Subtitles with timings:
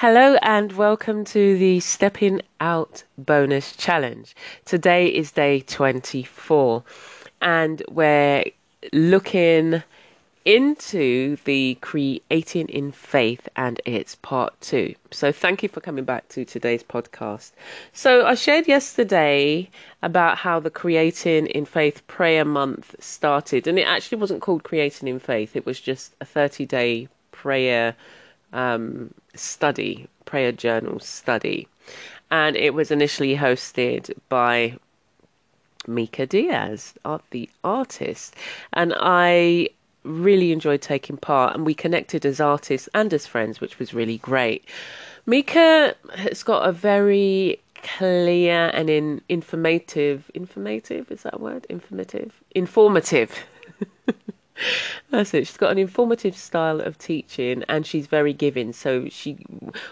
[0.00, 4.34] Hello and welcome to the Stepping Out bonus challenge.
[4.64, 6.82] Today is day 24
[7.42, 8.44] and we're
[8.94, 9.82] looking
[10.46, 14.94] into the creating in faith and it's part two.
[15.10, 17.50] So thank you for coming back to today's podcast.
[17.92, 19.68] So I shared yesterday
[20.02, 25.08] about how the creating in faith prayer month started and it actually wasn't called creating
[25.08, 25.54] in faith.
[25.54, 27.94] It was just a 30 day prayer
[28.52, 31.68] um, study, prayer journal study.
[32.30, 34.76] And it was initially hosted by
[35.86, 36.94] Mika Diaz,
[37.30, 38.36] the artist.
[38.72, 39.68] And I
[40.04, 44.18] really enjoyed taking part, and we connected as artists and as friends, which was really
[44.18, 44.64] great.
[45.26, 53.46] Mika has got a very clear and in informative informative is that word informative informative
[55.10, 55.46] That's it.
[55.46, 58.72] She's got an informative style of teaching and she's very giving.
[58.72, 59.38] So she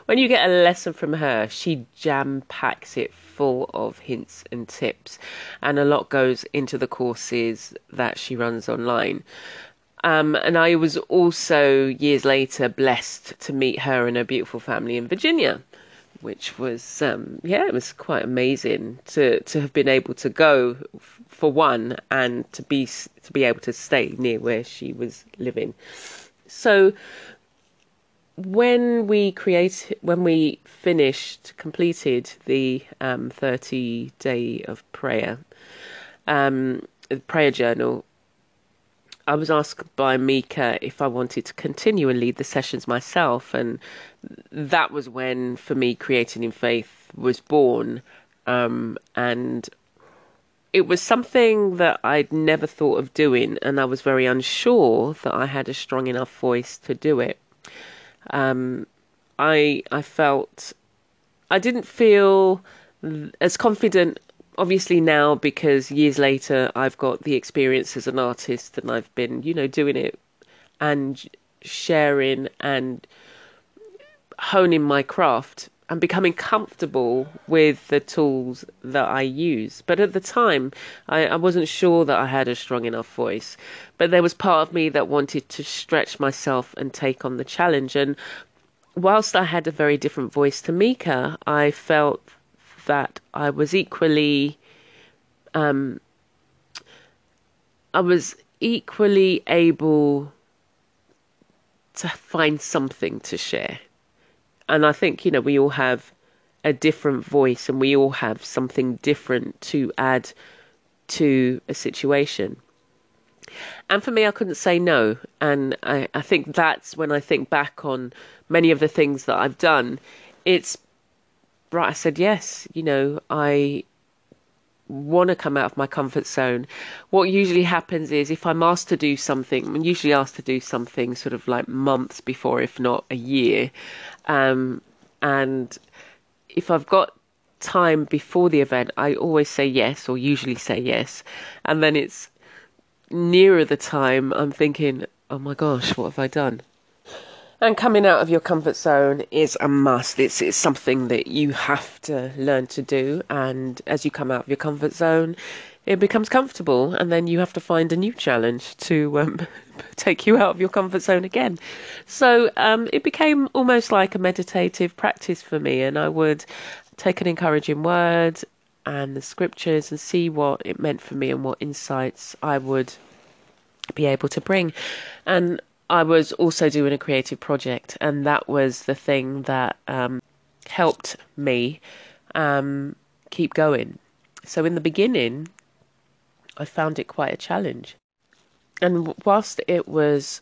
[0.06, 4.68] when you get a lesson from her, she jam packs it full of hints and
[4.68, 5.18] tips
[5.62, 9.24] and a lot goes into the courses that she runs online.
[10.04, 14.96] Um, and I was also years later blessed to meet her and her beautiful family
[14.96, 15.60] in Virginia
[16.20, 20.76] which was um, yeah, it was quite amazing to to have been able to go
[20.96, 25.24] f- for one and to be to be able to stay near where she was
[25.38, 25.74] living.
[26.46, 26.92] So
[28.36, 35.38] when we create when we finished completed the um, 30 day of prayer
[36.26, 36.82] um,
[37.26, 38.04] prayer journal
[39.28, 43.52] I was asked by Mika if I wanted to continue and lead the sessions myself,
[43.52, 43.78] and
[44.50, 48.00] that was when, for me, creating in faith was born,
[48.46, 49.68] um, and
[50.72, 55.34] it was something that I'd never thought of doing, and I was very unsure that
[55.34, 57.38] I had a strong enough voice to do it.
[58.30, 58.86] Um,
[59.38, 60.72] I I felt
[61.50, 62.62] I didn't feel
[63.42, 64.20] as confident
[64.58, 69.42] obviously now because years later I've got the experience as an artist and I've been,
[69.42, 70.18] you know, doing it
[70.80, 71.22] and
[71.62, 73.06] sharing and
[74.38, 79.82] honing my craft and becoming comfortable with the tools that I use.
[79.86, 80.72] But at the time,
[81.08, 83.56] I, I, wasn't sure that I had a strong enough voice.
[83.96, 87.44] But there was part of me that wanted to stretch myself and take on the
[87.44, 87.96] challenge.
[87.96, 88.16] And
[88.96, 92.20] whilst I had a very different voice to Mika, I felt
[92.88, 94.58] that I was equally,
[95.54, 96.00] um,
[97.94, 100.32] I was equally able
[101.94, 103.78] to find something to share.
[104.68, 106.12] And I think, you know, we all have
[106.64, 110.32] a different voice and we all have something different to add
[111.08, 112.56] to a situation.
[113.88, 115.16] And for me, I couldn't say no.
[115.40, 118.12] And I, I think that's when I think back on
[118.48, 119.98] many of the things that I've done,
[120.44, 120.76] it's
[121.72, 122.68] right, I said yes.
[122.72, 123.84] You know, I
[124.88, 126.66] want to come out of my comfort zone.
[127.10, 130.60] What usually happens is if I'm asked to do something, I'm usually asked to do
[130.60, 133.70] something sort of like months before, if not a year.
[134.26, 134.80] Um,
[135.20, 135.76] and
[136.48, 137.12] if I've got
[137.60, 141.22] time before the event, I always say yes, or usually say yes.
[141.64, 142.30] And then it's
[143.10, 146.62] nearer the time, I'm thinking, oh my gosh, what have I done?
[147.60, 150.20] And coming out of your comfort zone is a must.
[150.20, 153.20] It's it's something that you have to learn to do.
[153.28, 155.34] And as you come out of your comfort zone,
[155.84, 159.40] it becomes comfortable, and then you have to find a new challenge to um,
[159.96, 161.58] take you out of your comfort zone again.
[162.06, 166.44] So um, it became almost like a meditative practice for me, and I would
[166.96, 168.40] take an encouraging word
[168.86, 172.92] and the scriptures and see what it meant for me and what insights I would
[173.94, 174.72] be able to bring.
[175.26, 180.20] And I was also doing a creative project, and that was the thing that um,
[180.68, 181.80] helped me
[182.34, 182.94] um,
[183.30, 183.98] keep going.
[184.44, 185.48] So, in the beginning,
[186.56, 187.96] I found it quite a challenge.
[188.82, 190.40] And whilst it was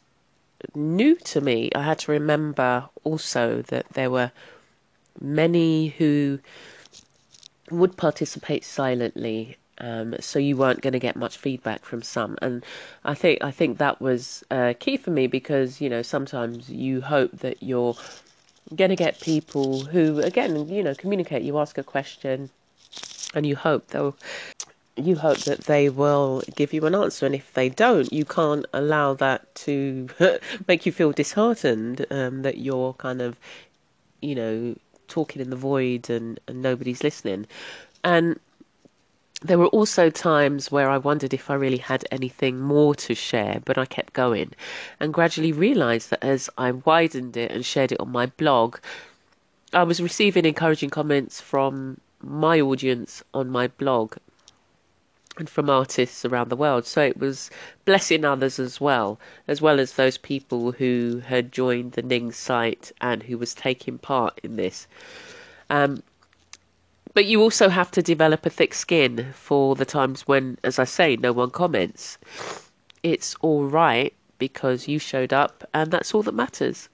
[0.75, 4.33] new to me, I had to remember also that there were
[5.21, 6.41] many who
[7.71, 12.64] would participate silently um, so you weren't going to get much feedback from some, and
[13.05, 17.00] I think I think that was uh, key for me because you know sometimes you
[17.00, 17.96] hope that you're
[18.75, 21.43] going to get people who, again, you know, communicate.
[21.43, 22.50] You ask a question,
[23.34, 24.17] and you hope they'll.
[24.99, 28.64] You hope that they will give you an answer, and if they don't, you can't
[28.73, 30.08] allow that to
[30.69, 32.06] make you feel disheartened.
[32.11, 33.37] Um, that you're kind of,
[34.23, 34.76] you know,
[35.08, 37.46] talking in the void and, and nobody's listening.
[38.05, 38.38] And
[39.43, 43.61] there were also times where I wondered if I really had anything more to share,
[43.65, 44.53] but I kept going
[44.99, 48.79] and gradually realized that as I widened it and shared it on my blog,
[49.73, 54.17] I was receiving encouraging comments from my audience on my blog
[55.38, 56.87] and from artists around the world.
[56.87, 57.50] So it was
[57.85, 62.91] blessing others as well, as well as those people who had joined the Ning site
[63.03, 64.87] and who was taking part in this.
[65.69, 66.03] Um,
[67.17, 70.85] but you also have to develop a thick skin for the times when, as I
[70.85, 72.19] say, no one comments.
[73.03, 76.91] It's all right because you showed up, and that's all that matters.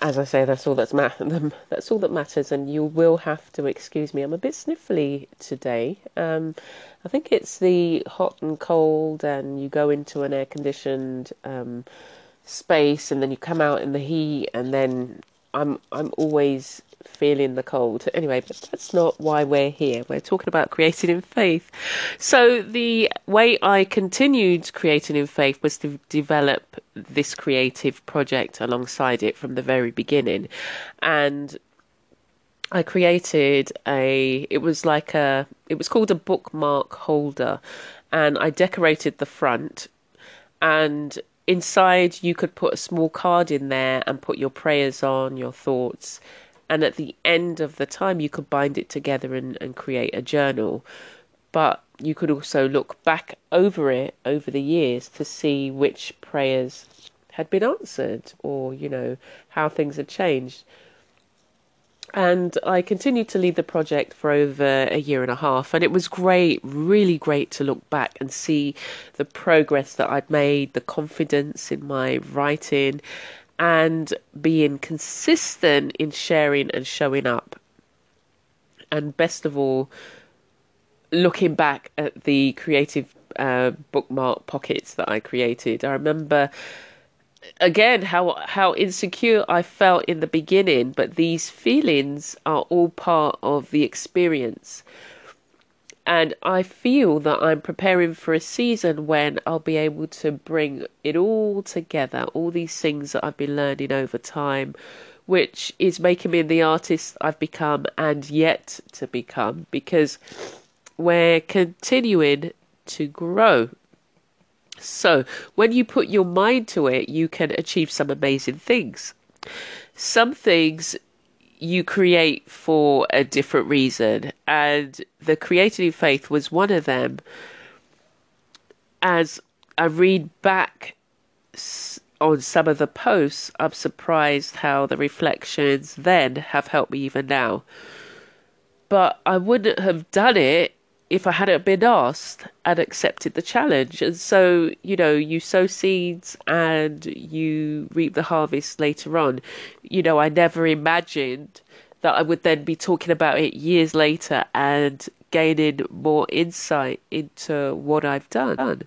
[0.00, 1.10] As I say, that's all that's ma-
[1.70, 4.22] that's all that matters, and you will have to excuse me.
[4.22, 5.98] I'm a bit sniffly today.
[6.16, 6.54] Um,
[7.04, 11.84] I think it's the hot and cold, and you go into an air conditioned um,
[12.44, 15.20] space, and then you come out in the heat, and then
[15.56, 18.06] I'm I'm always feeling the cold.
[18.12, 20.04] Anyway, but that's not why we're here.
[20.08, 21.70] We're talking about creating in faith.
[22.18, 29.22] So the way I continued creating in faith was to develop this creative project alongside
[29.22, 30.48] it from the very beginning.
[31.00, 31.56] And
[32.70, 37.60] I created a it was like a it was called a bookmark holder
[38.12, 39.88] and I decorated the front
[40.60, 45.36] and inside you could put a small card in there and put your prayers on,
[45.36, 46.20] your thoughts,
[46.68, 50.14] and at the end of the time you could bind it together and, and create
[50.14, 50.84] a journal.
[51.52, 56.86] But you could also look back over it over the years to see which prayers
[57.32, 59.16] had been answered or you know
[59.50, 60.64] how things had changed
[62.14, 65.82] and I continued to lead the project for over a year and a half, and
[65.84, 68.74] it was great, really great to look back and see
[69.14, 73.00] the progress that I'd made, the confidence in my writing,
[73.58, 77.58] and being consistent in sharing and showing up.
[78.92, 79.90] And best of all,
[81.10, 86.50] looking back at the creative uh, bookmark pockets that I created, I remember
[87.60, 93.38] again how how insecure I felt in the beginning, but these feelings are all part
[93.42, 94.82] of the experience
[96.06, 100.86] and I feel that I'm preparing for a season when I'll be able to bring
[101.02, 104.76] it all together, all these things that I've been learning over time,
[105.26, 110.18] which is making me the artist I've become and yet to become because
[110.96, 112.52] we're continuing
[112.86, 113.70] to grow.
[114.78, 115.24] So,
[115.54, 119.14] when you put your mind to it, you can achieve some amazing things.
[119.94, 120.96] Some things
[121.58, 127.18] you create for a different reason, and the creative faith was one of them.
[129.02, 129.40] As
[129.78, 130.96] I read back
[132.20, 137.26] on some of the posts, I'm surprised how the reflections then have helped me even
[137.26, 137.62] now.
[138.88, 140.75] But I wouldn't have done it
[141.08, 144.02] if I hadn't been asked I'd accepted the challenge.
[144.02, 149.40] And so, you know, you sow seeds and you reap the harvest later on.
[149.82, 151.60] You know, I never imagined
[152.00, 157.74] that I would then be talking about it years later and gaining more insight into
[157.74, 158.82] what I've done.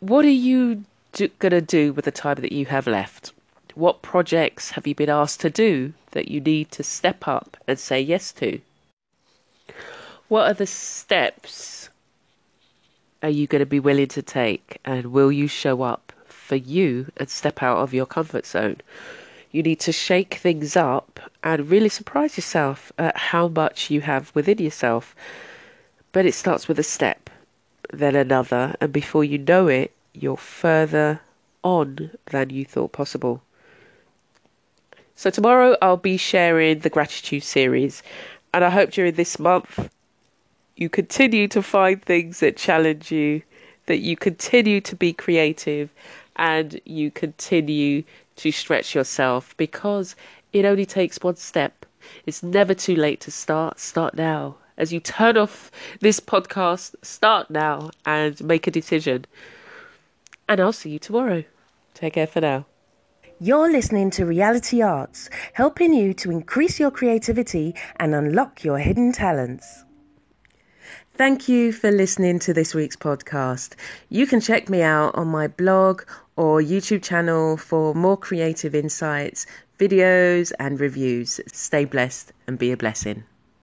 [0.00, 3.32] What are you do- going to do with the time that you have left?
[3.74, 7.78] What projects have you been asked to do that you need to step up and
[7.78, 8.60] say yes to?
[10.28, 11.88] What are the steps
[13.22, 14.78] are you going to be willing to take?
[14.84, 18.78] And will you show up for you and step out of your comfort zone?
[19.52, 24.34] You need to shake things up and really surprise yourself at how much you have
[24.34, 25.14] within yourself.
[26.10, 27.30] But it starts with a step,
[27.92, 31.20] then another, and before you know it, you're further
[31.62, 33.42] on than you thought possible.
[35.14, 38.02] So, tomorrow I'll be sharing the gratitude series,
[38.52, 39.88] and I hope during this month
[40.76, 43.42] you continue to find things that challenge you,
[43.86, 45.90] that you continue to be creative,
[46.36, 48.02] and you continue
[48.36, 50.14] to stretch yourself because
[50.52, 51.86] it only takes one step.
[52.26, 53.80] It's never too late to start.
[53.80, 54.56] Start now.
[54.76, 59.24] As you turn off this podcast, start now and make a decision.
[60.46, 61.44] And I'll see you tomorrow.
[61.94, 62.66] Take care for now.
[63.40, 69.12] You're listening to Reality Arts, helping you to increase your creativity and unlock your hidden
[69.12, 69.85] talents.
[71.16, 73.74] Thank you for listening to this week's podcast.
[74.10, 76.02] You can check me out on my blog
[76.36, 79.46] or YouTube channel for more creative insights,
[79.78, 81.40] videos and reviews.
[81.46, 83.24] Stay blessed and be a blessing.